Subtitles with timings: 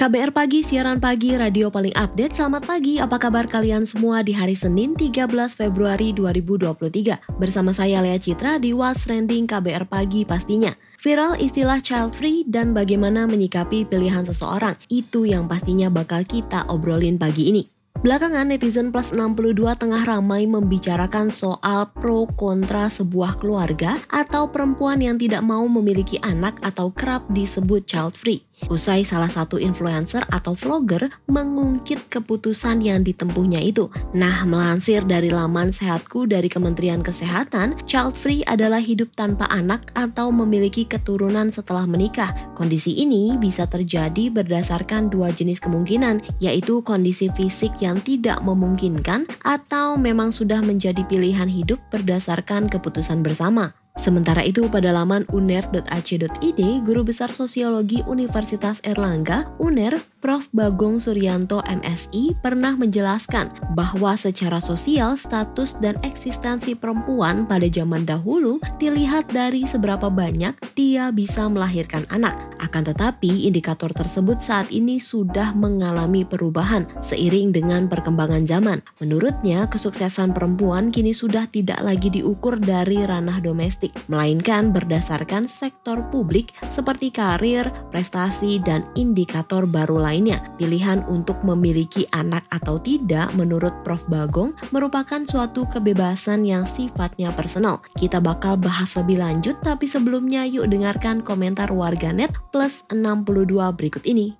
[0.00, 2.32] KBR Pagi, siaran pagi, radio paling update.
[2.32, 7.36] Selamat pagi, apa kabar kalian semua di hari Senin 13 Februari 2023?
[7.36, 10.72] Bersama saya Lea Citra di What's Trending KBR Pagi pastinya.
[11.04, 17.20] Viral istilah child free dan bagaimana menyikapi pilihan seseorang, itu yang pastinya bakal kita obrolin
[17.20, 17.68] pagi ini.
[18.00, 25.20] Belakangan netizen plus 62 tengah ramai membicarakan soal pro kontra sebuah keluarga atau perempuan yang
[25.20, 28.40] tidak mau memiliki anak atau kerap disebut child free.
[28.68, 33.88] Usai salah satu influencer atau vlogger mengungkit keputusan yang ditempuhnya itu.
[34.12, 40.28] Nah, melansir dari laman Sehatku dari Kementerian Kesehatan, child free adalah hidup tanpa anak atau
[40.28, 42.34] memiliki keturunan setelah menikah.
[42.52, 49.96] Kondisi ini bisa terjadi berdasarkan dua jenis kemungkinan, yaitu kondisi fisik yang tidak memungkinkan atau
[49.96, 53.79] memang sudah menjadi pilihan hidup berdasarkan keputusan bersama.
[54.00, 60.48] Sementara itu pada laman uner.ac.id, Guru Besar Sosiologi Universitas Erlangga, UNER, Prof.
[60.52, 68.60] Bagong Suryanto MSI pernah menjelaskan bahwa secara sosial status dan eksistensi perempuan pada zaman dahulu
[68.76, 72.36] dilihat dari seberapa banyak dia bisa melahirkan anak.
[72.60, 78.84] Akan tetapi indikator tersebut saat ini sudah mengalami perubahan seiring dengan perkembangan zaman.
[79.00, 86.54] Menurutnya, kesuksesan perempuan kini sudah tidak lagi diukur dari ranah domestik, melainkan berdasarkan sektor publik
[86.70, 90.42] seperti karir, prestasi, dan indikator baru lain lainnya.
[90.60, 94.04] Pilihan untuk memiliki anak atau tidak menurut Prof.
[94.10, 97.78] Bagong merupakan suatu kebebasan yang sifatnya personal.
[97.94, 104.34] Kita bakal bahas lebih lanjut tapi sebelumnya yuk dengarkan komentar warganet plus 62 berikut ini.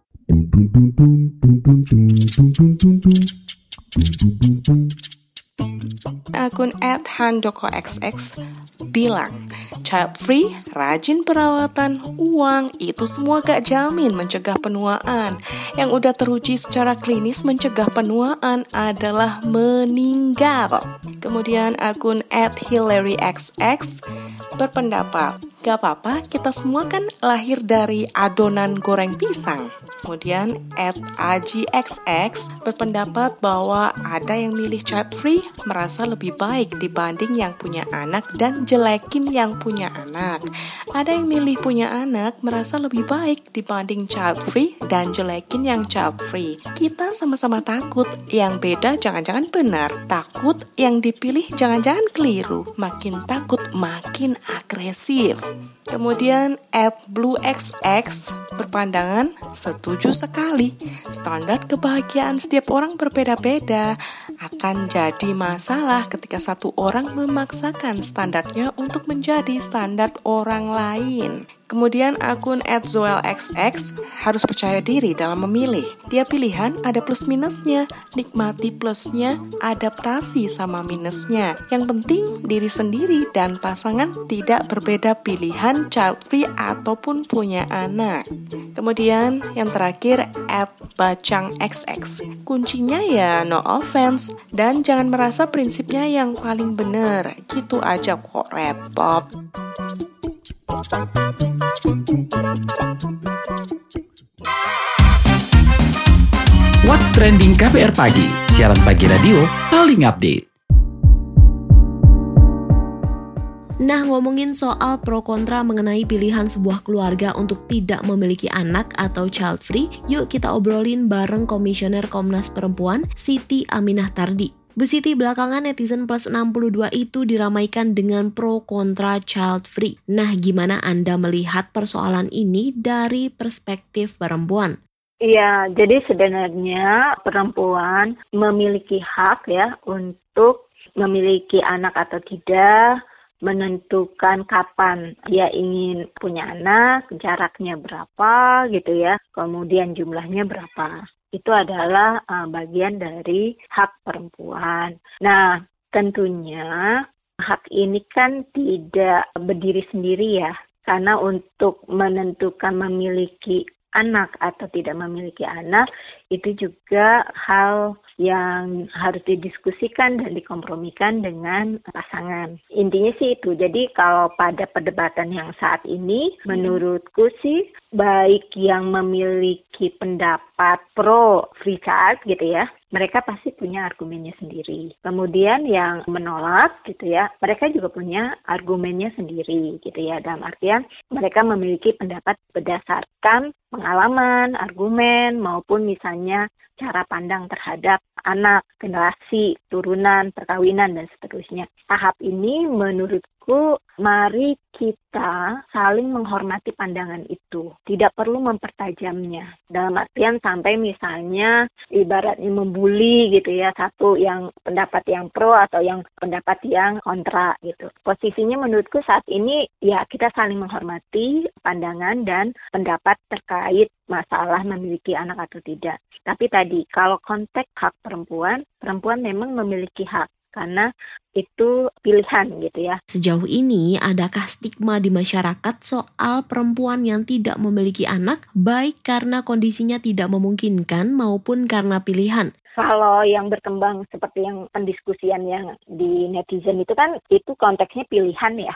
[6.32, 8.38] Akun @handoko_xx
[8.90, 9.46] bilang,
[9.84, 15.38] child free, rajin perawatan, uang, itu semua gak jamin mencegah penuaan.
[15.76, 20.80] Yang udah teruji secara klinis mencegah penuaan adalah meninggal.
[21.20, 24.00] Kemudian akun @hilaryxx
[24.56, 29.68] berpendapat, gak apa-apa, kita semua kan lahir dari adonan goreng pisang.
[30.00, 37.54] Kemudian at AGXX berpendapat bahwa ada yang milih child free merasa lebih baik dibanding yang
[37.56, 40.44] punya anak dan jelekin yang punya anak.
[40.90, 46.18] Ada yang milih punya anak merasa lebih baik dibanding child free dan jelekin yang child
[46.30, 46.56] free.
[46.76, 49.90] Kita sama-sama takut, yang beda jangan-jangan benar.
[50.06, 52.64] Takut yang dipilih jangan-jangan keliru.
[52.78, 55.36] Makin takut makin agresif.
[55.90, 60.76] Kemudian at BlueXX berpandangan setuju sekali.
[61.10, 63.98] Standar kebahagiaan setiap orang berbeda-beda.
[64.38, 71.48] Akan jadi masalah ketika satu orang memaksakan standarnya untuk menjadi standar orang lain.
[71.70, 73.94] Kemudian akun @zoelxx
[74.26, 75.86] harus percaya diri dalam memilih.
[76.10, 77.86] Tiap pilihan ada plus minusnya.
[78.18, 81.54] Nikmati plusnya, adaptasi sama minusnya.
[81.70, 88.26] Yang penting diri sendiri dan pasangan tidak berbeda pilihan child free ataupun punya anak.
[88.74, 92.18] Kemudian yang terakhir at bacang xx.
[92.42, 97.36] Kuncinya ya no offense dan jangan prinsipnya yang paling benar.
[97.44, 99.28] Gitu aja kok repot.
[106.88, 108.24] What's Trending KBR Pagi,
[108.56, 110.48] siaran pagi radio paling update.
[113.80, 119.64] Nah, ngomongin soal pro kontra mengenai pilihan sebuah keluarga untuk tidak memiliki anak atau child
[119.64, 124.59] free, yuk kita obrolin bareng Komisioner Komnas Perempuan, Siti Aminah Tardi.
[124.80, 130.00] Bu Siti, belakangan netizen plus 62 itu diramaikan dengan pro kontra child free.
[130.08, 134.80] Nah, gimana Anda melihat persoalan ini dari perspektif perempuan?
[135.20, 143.04] Iya, jadi sebenarnya perempuan memiliki hak ya untuk memiliki anak atau tidak,
[143.44, 151.04] menentukan kapan dia ingin punya anak, jaraknya berapa gitu ya, kemudian jumlahnya berapa.
[151.30, 154.98] Itu adalah uh, bagian dari hak perempuan.
[155.22, 155.62] Nah,
[155.94, 157.00] tentunya
[157.38, 160.52] hak ini kan tidak berdiri sendiri ya,
[160.84, 165.90] karena untuk menentukan memiliki anak atau tidak memiliki anak
[166.30, 172.60] itu juga hal yang harus didiskusikan dan dikompromikan dengan pasangan.
[172.68, 173.56] Intinya sih itu.
[173.56, 176.46] Jadi kalau pada perdebatan yang saat ini, hmm.
[176.46, 177.66] menurutku sih
[177.96, 184.92] baik yang memiliki pendapat pro free child gitu ya, mereka pasti punya argumennya sendiri.
[185.00, 190.20] Kemudian yang menolak gitu ya, mereka juga punya argumennya sendiri gitu ya.
[190.20, 196.19] Dalam artian mereka memiliki pendapat berdasarkan pengalaman, argumen maupun misalnya
[196.76, 201.68] cara pandang terhadap anak, generasi, turunan, perkawinan, dan seterusnya.
[201.86, 207.74] Tahap ini menurutku mari kita saling menghormati pandangan itu.
[207.84, 209.60] Tidak perlu mempertajamnya.
[209.68, 216.00] Dalam artian sampai misalnya ibaratnya membuli gitu ya, satu yang pendapat yang pro atau yang
[216.16, 217.92] pendapat yang kontra gitu.
[218.00, 225.46] Posisinya menurutku saat ini ya kita saling menghormati pandangan dan pendapat terkait masalah memiliki anak
[225.46, 226.02] atau tidak.
[226.26, 230.90] Tapi tadi kalau konteks hak perempuan, perempuan memang memiliki hak karena
[231.30, 232.98] itu pilihan gitu ya.
[233.06, 240.02] Sejauh ini adakah stigma di masyarakat soal perempuan yang tidak memiliki anak baik karena kondisinya
[240.02, 242.50] tidak memungkinkan maupun karena pilihan?
[242.74, 248.74] Kalau yang berkembang seperti yang pendiskusian yang di netizen itu kan itu konteksnya pilihan ya.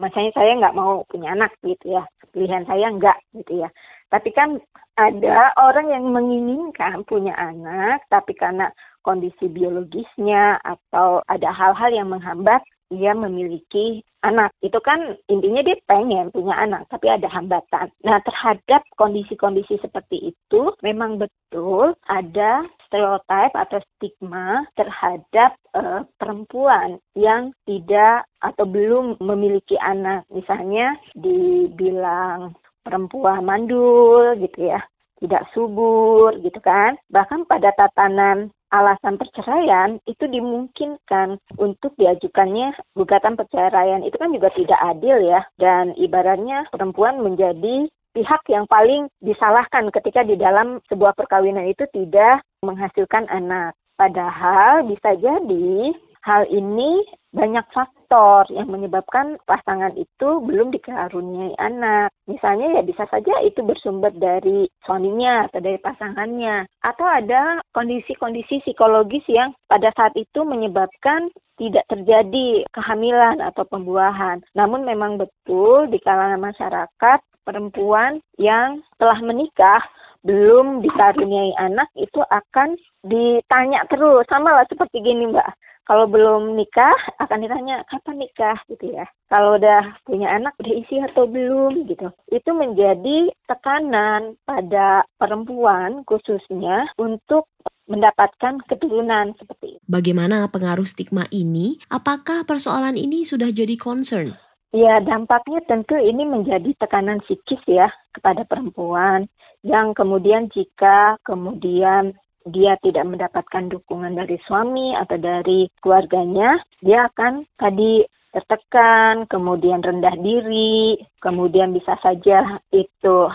[0.00, 3.68] Maksudnya saya nggak mau punya anak gitu ya, pilihan saya nggak gitu ya.
[4.10, 4.58] Tapi kan
[4.98, 12.60] ada orang yang menginginkan punya anak, tapi karena kondisi biologisnya atau ada hal-hal yang menghambat
[12.90, 14.50] dia memiliki anak.
[14.60, 17.88] Itu kan intinya dia pengen punya anak, tapi ada hambatan.
[18.02, 27.54] Nah, terhadap kondisi-kondisi seperti itu, memang betul ada stereotip atau stigma terhadap uh, perempuan yang
[27.62, 30.26] tidak atau belum memiliki anak.
[30.34, 34.82] Misalnya dibilang perempuan mandul gitu ya,
[35.22, 36.98] tidak subur gitu kan.
[37.14, 44.78] Bahkan pada tatanan alasan perceraian itu dimungkinkan untuk diajukannya gugatan perceraian itu kan juga tidak
[44.78, 51.66] adil ya dan ibaratnya perempuan menjadi pihak yang paling disalahkan ketika di dalam sebuah perkawinan
[51.70, 53.74] itu tidak menghasilkan anak.
[53.96, 55.92] Padahal bisa jadi
[56.24, 62.10] hal ini banyak faktor yang menyebabkan pasangan itu belum dikaruniai anak.
[62.26, 66.66] Misalnya ya bisa saja itu bersumber dari suaminya atau dari pasangannya.
[66.82, 71.30] Atau ada kondisi-kondisi psikologis yang pada saat itu menyebabkan
[71.60, 74.40] tidak terjadi kehamilan atau pembuahan.
[74.56, 79.82] Namun memang betul di kalangan masyarakat perempuan yang telah menikah
[80.20, 82.76] belum dikaruniai anak itu akan
[83.08, 85.48] ditanya terus sama lah seperti gini mbak
[85.90, 89.10] kalau belum nikah akan ditanya kapan nikah gitu ya.
[89.26, 92.14] Kalau udah punya anak udah isi atau belum gitu.
[92.30, 97.50] Itu menjadi tekanan pada perempuan khususnya untuk
[97.90, 99.82] mendapatkan keturunan seperti itu.
[99.90, 101.82] Bagaimana pengaruh stigma ini?
[101.90, 104.38] Apakah persoalan ini sudah jadi concern?
[104.70, 109.26] Ya, dampaknya tentu ini menjadi tekanan psikis ya kepada perempuan
[109.66, 112.14] yang kemudian jika kemudian
[112.48, 120.14] dia tidak mendapatkan dukungan dari suami atau dari keluarganya, dia akan tadi tertekan, kemudian rendah
[120.16, 123.26] diri, kemudian bisa saja itu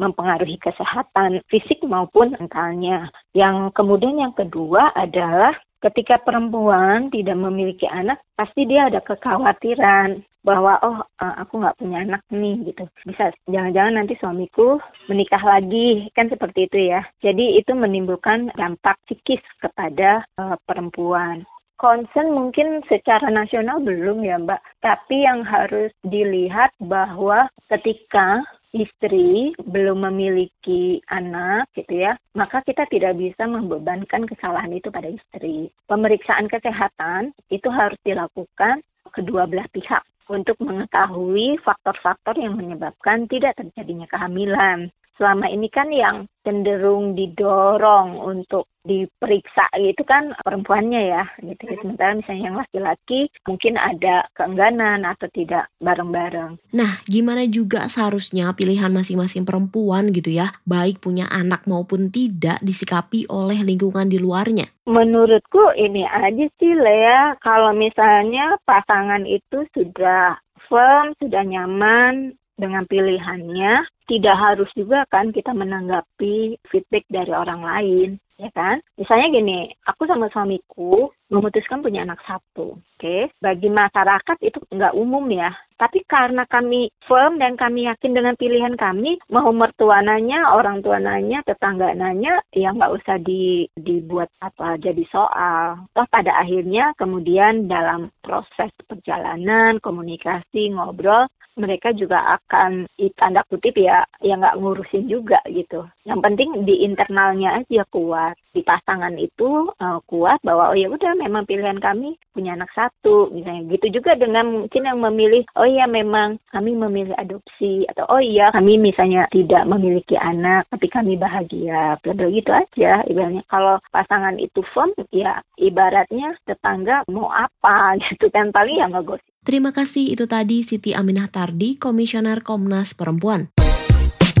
[0.00, 3.12] mempengaruhi kesehatan fisik maupun mentalnya.
[3.36, 5.52] Yang kemudian yang kedua adalah
[5.84, 12.04] ketika perempuan tidak memiliki anak, pasti dia ada kekhawatiran bahwa oh eh, aku nggak punya
[12.04, 12.84] anak nih gitu.
[13.04, 17.04] Bisa jangan-jangan nanti suamiku menikah lagi kan seperti itu ya.
[17.20, 21.44] Jadi itu menimbulkan dampak psikis kepada uh, perempuan.
[21.80, 28.44] Concern mungkin secara nasional belum ya Mbak, tapi yang harus dilihat bahwa ketika
[28.76, 35.72] istri belum memiliki anak gitu ya, maka kita tidak bisa membebankan kesalahan itu pada istri.
[35.88, 44.06] Pemeriksaan kesehatan itu harus dilakukan kedua belah pihak untuk mengetahui faktor-faktor yang menyebabkan tidak terjadinya
[44.06, 44.94] kehamilan.
[45.18, 51.76] Selama ini kan yang cenderung didorong untuk diperiksa itu kan perempuannya ya gitu ya.
[51.84, 56.56] sementara misalnya yang laki-laki mungkin ada keengganan atau tidak bareng-bareng.
[56.72, 63.28] Nah, gimana juga seharusnya pilihan masing-masing perempuan gitu ya, baik punya anak maupun tidak disikapi
[63.28, 64.72] oleh lingkungan di luarnya?
[64.88, 70.40] Menurutku ini aja sih Lea, kalau misalnya pasangan itu sudah
[70.72, 78.08] firm, sudah nyaman dengan pilihannya, tidak harus juga kan kita menanggapi feedback dari orang lain,
[78.40, 78.82] ya kan?
[78.98, 82.98] Misalnya gini, aku sama suamiku memutuskan punya anak satu, oke?
[82.98, 83.30] Okay?
[83.38, 88.74] Bagi masyarakat itu nggak umum ya, tapi karena kami firm dan kami yakin dengan pilihan
[88.74, 94.74] kami, mau mertua nanya, orang tua nanya, tetangga nanya, ya nggak usah di, dibuat apa
[94.76, 95.86] jadi soal.
[95.94, 102.88] Toh pada akhirnya kemudian dalam proses perjalanan, komunikasi, ngobrol, mereka juga akan
[103.20, 105.84] tanda kutip ya yang nggak ngurusin juga gitu.
[106.08, 108.34] Yang penting di internalnya aja kuat.
[108.50, 113.30] Di pasangan itu uh, kuat bahwa oh ya udah memang pilihan kami punya anak satu
[113.30, 113.76] misalnya.
[113.76, 118.50] Gitu juga dengan mungkin yang memilih oh iya memang kami memilih adopsi atau oh iya
[118.50, 122.00] kami misalnya tidak memiliki anak tapi kami bahagia.
[122.02, 123.44] Bla gitu aja ibaratnya.
[123.46, 129.06] Kalau pasangan itu firm ya ibaratnya tetangga mau apa gitu kan paling ya nggak
[129.40, 133.48] Terima kasih itu tadi Siti Aminah Tardi, Komisioner Komnas Perempuan.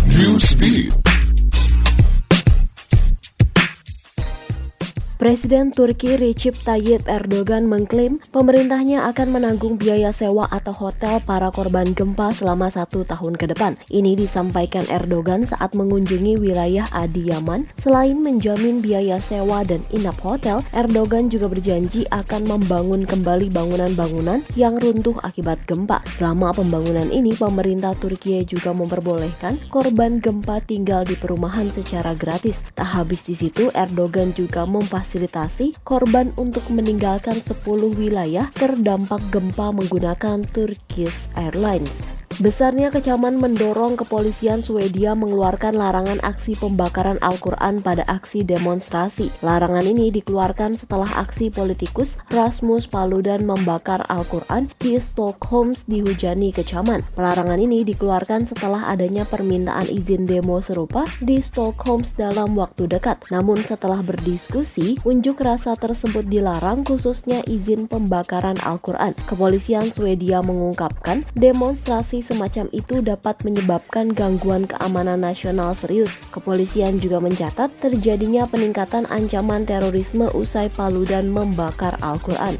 [0.04, 1.09] Newsbeat.
[5.20, 11.92] Presiden Turki Recep Tayyip Erdogan mengklaim pemerintahnya akan menanggung biaya sewa atau hotel para korban
[11.92, 13.76] gempa selama satu tahun ke depan.
[13.92, 17.68] Ini disampaikan Erdogan saat mengunjungi wilayah Adiyaman.
[17.76, 24.80] Selain menjamin biaya sewa dan inap hotel, Erdogan juga berjanji akan membangun kembali bangunan-bangunan yang
[24.80, 26.00] runtuh akibat gempa.
[26.16, 32.64] Selama pembangunan ini, pemerintah Turki juga memperbolehkan korban gempa tinggal di perumahan secara gratis.
[32.72, 37.66] Tak habis di situ, Erdogan juga memfasilitasi memfasilitasi korban untuk meninggalkan 10
[37.98, 42.19] wilayah terdampak gempa menggunakan Turkish Airlines.
[42.40, 49.28] Besarnya kecaman mendorong kepolisian Swedia mengeluarkan larangan aksi pembakaran Al-Quran pada aksi demonstrasi.
[49.44, 57.04] Larangan ini dikeluarkan setelah aksi politikus Rasmus Paludan membakar Al-Quran di Stockholm dihujani kecaman.
[57.20, 63.20] Larangan ini dikeluarkan setelah adanya permintaan izin demo serupa di Stockholm dalam waktu dekat.
[63.28, 69.12] Namun setelah berdiskusi, unjuk rasa tersebut dilarang khususnya izin pembakaran Al-Quran.
[69.28, 76.22] Kepolisian Swedia mengungkapkan demonstrasi semacam itu dapat menyebabkan gangguan keamanan nasional serius.
[76.30, 82.54] Kepolisian juga mencatat terjadinya peningkatan ancaman terorisme usai Palu dan membakar Al-Quran.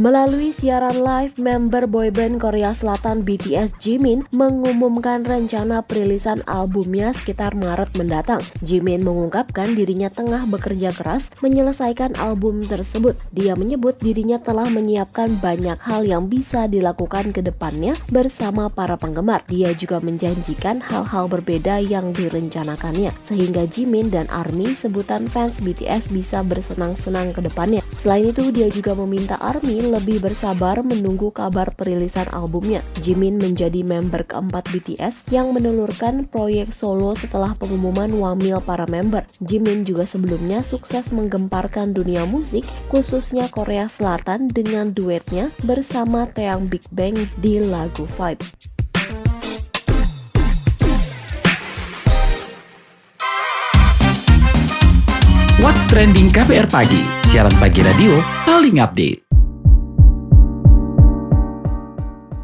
[0.00, 7.92] Melalui siaran live, member boyband Korea Selatan BTS Jimin mengumumkan rencana perilisan albumnya sekitar Maret
[7.92, 8.40] mendatang.
[8.64, 13.20] Jimin mengungkapkan dirinya tengah bekerja keras menyelesaikan album tersebut.
[13.36, 19.44] Dia menyebut dirinya telah menyiapkan banyak hal yang bisa dilakukan ke depannya bersama para penggemar.
[19.44, 26.40] Dia juga menjanjikan hal-hal berbeda yang direncanakannya, sehingga Jimin dan ARMY sebutan fans BTS bisa
[26.40, 27.84] bersenang-senang ke depannya.
[28.00, 32.84] Selain itu, dia juga meminta ARMY lebih bersabar menunggu kabar perilisan albumnya.
[33.02, 39.26] Jimin menjadi member keempat BTS yang menelurkan proyek solo setelah pengumuman wamil para member.
[39.42, 42.62] Jimin juga sebelumnya sukses menggemparkan dunia musik,
[42.92, 48.44] khususnya Korea Selatan dengan duetnya bersama Taeyang Big Bang di lagu Vibe.
[55.62, 59.31] What's Trending KPR Pagi, siaran pagi radio paling update.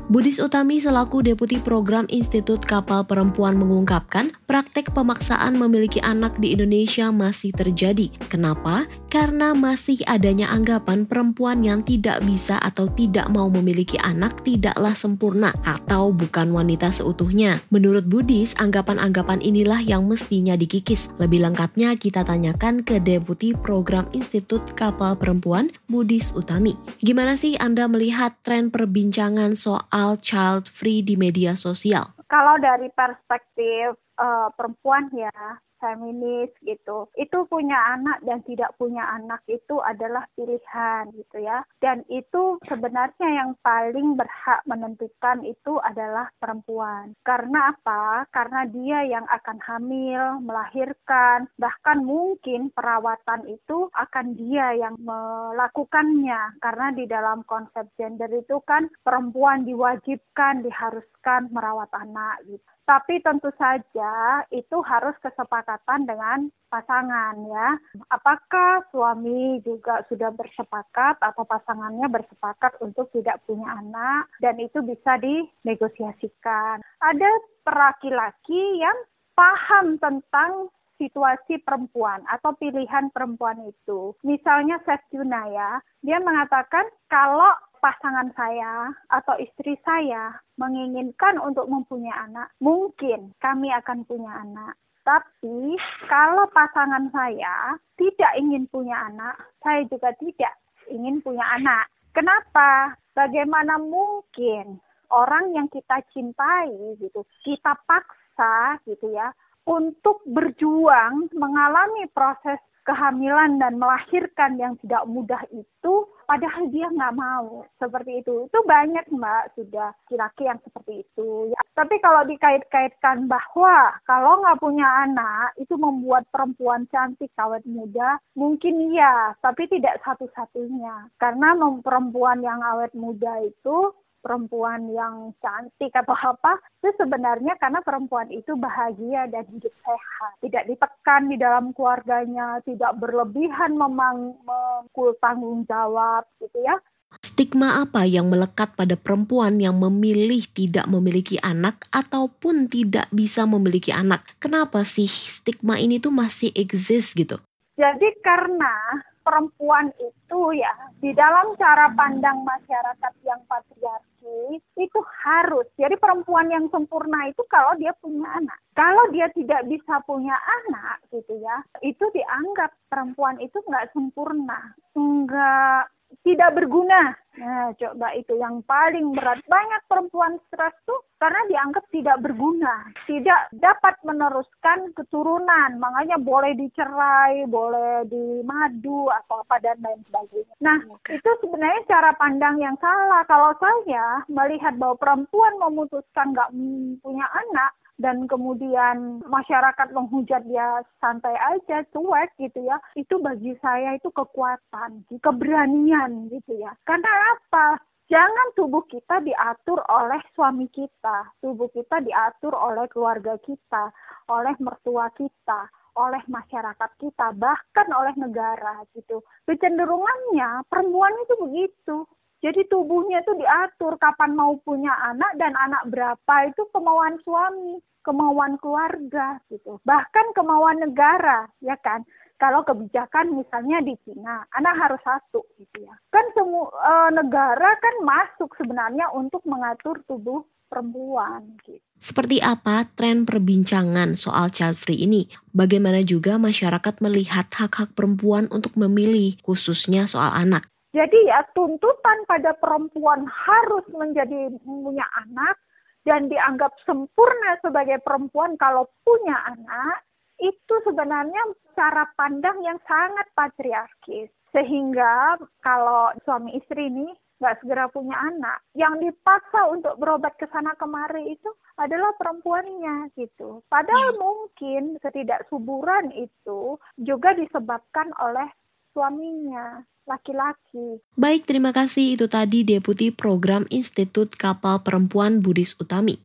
[0.08, 7.12] Budis Utami selaku Deputi Program Institut Kapal Perempuan mengungkapkan praktek pemaksaan memiliki anak di Indonesia
[7.12, 8.08] masih terjadi.
[8.32, 8.88] Kenapa?
[9.12, 15.52] Karena masih adanya anggapan perempuan yang tidak bisa atau tidak mau memiliki anak tidaklah sempurna
[15.60, 17.60] atau bukan wanita seutuhnya.
[17.68, 21.12] Menurut Budis, anggapan-anggapan inilah yang mestinya dikikis.
[21.20, 26.72] Lebih lengkapnya kita tanyakan ke Deputi Program Institut Kapal Perempuan, Budis Utami.
[27.04, 32.14] Gimana sih Anda melihat tren perbincangan soal soal child free di media sosial?
[32.30, 35.34] Kalau dari perspektif uh, perempuan ya,
[35.78, 37.08] feminis gitu.
[37.16, 41.64] Itu punya anak dan tidak punya anak itu adalah pilihan gitu ya.
[41.80, 47.14] Dan itu sebenarnya yang paling berhak menentukan itu adalah perempuan.
[47.22, 48.28] Karena apa?
[48.30, 56.60] Karena dia yang akan hamil, melahirkan, bahkan mungkin perawatan itu akan dia yang melakukannya.
[56.60, 62.77] Karena di dalam konsep gender itu kan perempuan diwajibkan, diharuskan merawat anak gitu.
[62.88, 67.76] Tapi tentu saja itu harus kesepakatan dengan pasangan ya.
[68.08, 75.20] Apakah suami juga sudah bersepakat atau pasangannya bersepakat untuk tidak punya anak dan itu bisa
[75.20, 76.80] dinegosiasikan.
[77.04, 77.30] Ada
[77.68, 78.96] laki-laki yang
[79.36, 84.12] paham tentang situasi perempuan atau pilihan perempuan itu.
[84.26, 92.14] Misalnya Chef Juna ya, dia mengatakan kalau pasangan saya atau istri saya menginginkan untuk mempunyai
[92.28, 94.74] anak, mungkin kami akan punya anak.
[95.06, 100.52] Tapi kalau pasangan saya tidak ingin punya anak, saya juga tidak
[100.92, 101.88] ingin punya anak.
[102.12, 102.92] Kenapa?
[103.16, 106.68] Bagaimana mungkin orang yang kita cintai
[107.00, 109.32] gitu, kita paksa gitu ya
[109.68, 117.68] untuk berjuang mengalami proses kehamilan dan melahirkan yang tidak mudah itu padahal dia nggak mau.
[117.76, 118.48] Seperti itu.
[118.48, 121.52] Itu banyak mbak sudah laki-laki yang seperti itu.
[121.52, 121.60] Ya.
[121.76, 128.90] tapi kalau dikait-kaitkan bahwa kalau nggak punya anak itu membuat perempuan cantik awet muda mungkin
[128.90, 131.12] iya tapi tidak satu-satunya.
[131.20, 131.52] Karena
[131.84, 138.54] perempuan yang awet muda itu perempuan yang cantik atau apa itu sebenarnya karena perempuan itu
[138.58, 146.26] bahagia dan hidup sehat tidak ditekan di dalam keluarganya tidak berlebihan memang memikul tanggung jawab
[146.42, 146.76] gitu ya
[147.24, 153.96] Stigma apa yang melekat pada perempuan yang memilih tidak memiliki anak ataupun tidak bisa memiliki
[153.96, 154.28] anak?
[154.36, 157.40] Kenapa sih stigma ini tuh masih eksis gitu?
[157.80, 160.72] Jadi karena perempuan itu ya
[161.04, 165.68] di dalam cara pandang masyarakat yang patriarki itu harus.
[165.76, 168.56] Jadi perempuan yang sempurna itu kalau dia punya anak.
[168.72, 170.32] Kalau dia tidak bisa punya
[170.64, 174.72] anak gitu ya itu dianggap perempuan itu nggak sempurna.
[174.96, 175.92] Nggak
[176.28, 177.16] tidak berguna.
[177.38, 179.40] Nah, coba itu yang paling berat.
[179.46, 185.78] Banyak perempuan stres tuh karena dianggap tidak berguna, tidak dapat meneruskan keturunan.
[185.78, 190.54] Makanya boleh dicerai, boleh dimadu atau apa dan lain sebagainya.
[190.60, 193.22] Nah, itu sebenarnya cara pandang yang salah.
[193.30, 196.52] Kalau saya melihat bahwa perempuan memutuskan nggak
[197.00, 203.98] punya anak, dan kemudian masyarakat menghujat dia santai aja, cuek gitu ya, itu bagi saya
[203.98, 206.70] itu kekuatan, keberanian gitu ya.
[206.86, 207.82] Karena apa?
[208.08, 213.92] Jangan tubuh kita diatur oleh suami kita, tubuh kita diatur oleh keluarga kita,
[214.32, 219.20] oleh mertua kita, oleh masyarakat kita, bahkan oleh negara gitu.
[219.44, 221.96] Kecenderungannya perempuan itu begitu.
[222.38, 228.54] Jadi tubuhnya itu diatur kapan mau punya anak dan anak berapa itu kemauan suami, kemauan
[228.62, 229.82] keluarga gitu.
[229.82, 232.06] Bahkan kemauan negara, ya kan?
[232.38, 235.94] Kalau kebijakan misalnya di Cina, anak harus satu gitu ya.
[236.14, 241.82] Kan semua e, negara kan masuk sebenarnya untuk mengatur tubuh perempuan gitu.
[241.98, 245.26] Seperti apa tren perbincangan soal child free ini?
[245.50, 250.70] Bagaimana juga masyarakat melihat hak-hak perempuan untuk memilih, khususnya soal anak?
[250.96, 255.60] Jadi ya tuntutan pada perempuan harus menjadi punya anak
[256.08, 260.08] dan dianggap sempurna sebagai perempuan kalau punya anak
[260.40, 264.32] itu sebenarnya cara pandang yang sangat patriarkis.
[264.48, 270.74] Sehingga kalau suami istri ini nggak segera punya anak, yang dipaksa untuk berobat ke sana
[270.74, 273.62] kemari itu adalah perempuannya gitu.
[273.70, 274.18] Padahal hmm.
[274.18, 278.50] mungkin ketidaksuburan itu juga disebabkan oleh
[278.92, 281.04] suaminya laki-laki.
[281.14, 282.16] Baik, terima kasih.
[282.16, 286.16] Itu tadi Deputi Program Institut Kapal Perempuan Budis Utami.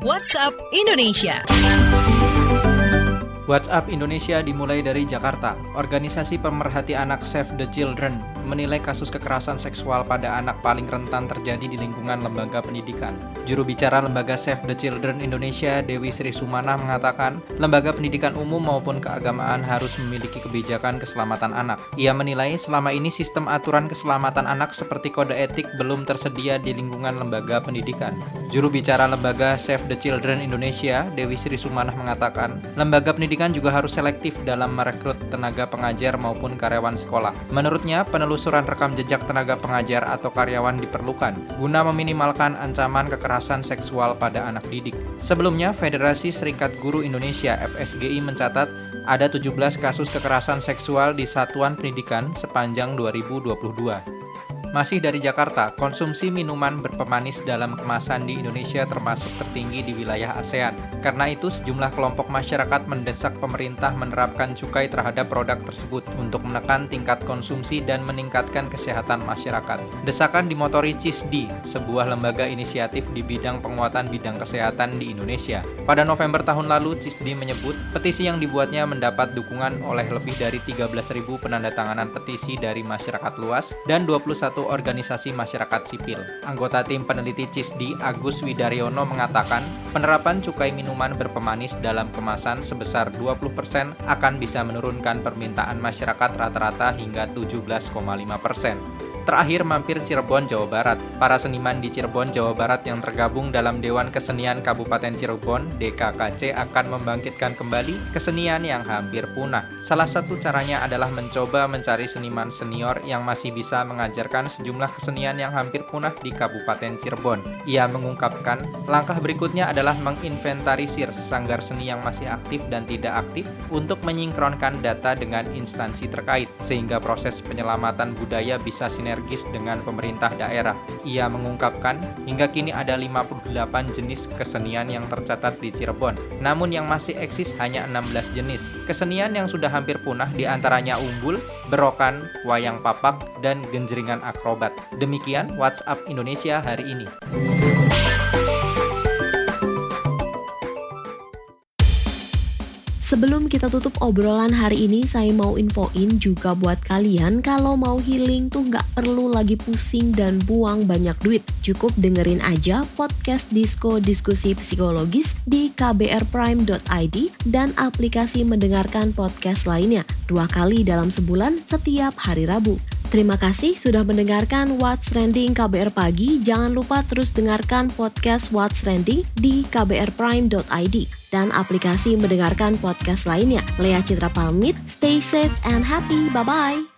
[0.00, 1.44] WhatsApp Indonesia.
[3.46, 5.54] WhatsApp Indonesia dimulai dari Jakarta.
[5.78, 11.70] Organisasi pemerhati anak Save the Children menilai kasus kekerasan seksual pada anak paling rentan terjadi
[11.70, 13.14] di lingkungan lembaga pendidikan.
[13.46, 18.98] Juru bicara lembaga Save the Children Indonesia, Dewi Sri Sumana mengatakan, lembaga pendidikan umum maupun
[18.98, 21.78] keagamaan harus memiliki kebijakan keselamatan anak.
[21.94, 27.14] Ia menilai selama ini sistem aturan keselamatan anak seperti kode etik belum tersedia di lingkungan
[27.14, 28.18] lembaga pendidikan.
[28.50, 33.68] Juru bicara lembaga Save the Children Indonesia, Dewi Sri Sumana mengatakan, lembaga pendidikan pendidikan juga
[33.68, 37.36] harus selektif dalam merekrut tenaga pengajar maupun karyawan sekolah.
[37.52, 44.40] Menurutnya, penelusuran rekam jejak tenaga pengajar atau karyawan diperlukan guna meminimalkan ancaman kekerasan seksual pada
[44.48, 44.96] anak didik.
[45.20, 48.72] Sebelumnya, Federasi Serikat Guru Indonesia FSGI mencatat
[49.04, 49.52] ada 17
[49.84, 54.25] kasus kekerasan seksual di satuan pendidikan sepanjang 2022.
[54.74, 60.74] Masih dari Jakarta, konsumsi minuman berpemanis dalam kemasan di Indonesia termasuk tertinggi di wilayah ASEAN.
[61.04, 67.22] Karena itu, sejumlah kelompok masyarakat mendesak pemerintah menerapkan cukai terhadap produk tersebut untuk menekan tingkat
[67.28, 69.78] konsumsi dan meningkatkan kesehatan masyarakat.
[70.02, 75.60] Desakan dimotori CISDI, sebuah lembaga inisiatif di bidang penguatan bidang kesehatan di Indonesia.
[75.84, 81.26] Pada November tahun lalu, CISDI menyebut petisi yang dibuatnya mendapat dukungan oleh lebih dari 13.000
[81.38, 86.16] penandatanganan petisi dari masyarakat luas dan 21 satu organisasi masyarakat sipil.
[86.48, 89.60] Anggota tim peneliti CISDI Agus Widaryono mengatakan,
[89.92, 93.52] penerapan cukai minuman berpemanis dalam kemasan sebesar 20%
[94.08, 97.84] akan bisa menurunkan permintaan masyarakat rata-rata hingga 17,5
[98.40, 98.80] persen.
[99.26, 100.98] Terakhir mampir Cirebon, Jawa Barat.
[101.18, 106.94] Para seniman di Cirebon, Jawa Barat yang tergabung dalam Dewan Kesenian Kabupaten Cirebon, DKKC akan
[106.94, 109.66] membangkitkan kembali kesenian yang hampir punah.
[109.82, 115.50] Salah satu caranya adalah mencoba mencari seniman senior yang masih bisa mengajarkan sejumlah kesenian yang
[115.50, 117.66] hampir punah di Kabupaten Cirebon.
[117.66, 123.42] Ia mengungkapkan, langkah berikutnya adalah menginventarisir sanggar seni yang masih aktif dan tidak aktif
[123.74, 130.28] untuk menyingkronkan data dengan instansi terkait, sehingga proses penyelamatan budaya bisa sinergi sinergis dengan pemerintah
[130.36, 130.76] daerah.
[131.08, 131.96] Ia mengungkapkan,
[132.28, 136.20] hingga kini ada 58 jenis kesenian yang tercatat di Cirebon.
[136.44, 138.60] Namun yang masih eksis hanya 16 jenis.
[138.84, 141.40] Kesenian yang sudah hampir punah di antaranya umbul,
[141.72, 144.76] berokan, wayang papak, dan genjeringan akrobat.
[145.00, 147.08] Demikian WhatsApp Indonesia hari ini.
[153.06, 158.50] Sebelum kita tutup obrolan hari ini, saya mau infoin juga buat kalian kalau mau healing
[158.50, 161.46] tuh nggak perlu lagi pusing dan buang banyak duit.
[161.62, 167.16] Cukup dengerin aja podcast Disco Diskusi Psikologis di kbrprime.id
[167.46, 172.74] dan aplikasi mendengarkan podcast lainnya dua kali dalam sebulan setiap hari Rabu.
[173.06, 176.42] Terima kasih sudah mendengarkan What's Trending KBR Pagi.
[176.42, 180.96] Jangan lupa terus dengarkan podcast What's Trending di kbrprime.id
[181.30, 183.62] dan aplikasi mendengarkan podcast lainnya.
[183.78, 186.26] Lea Citra pamit, stay safe and happy.
[186.34, 186.95] Bye-bye.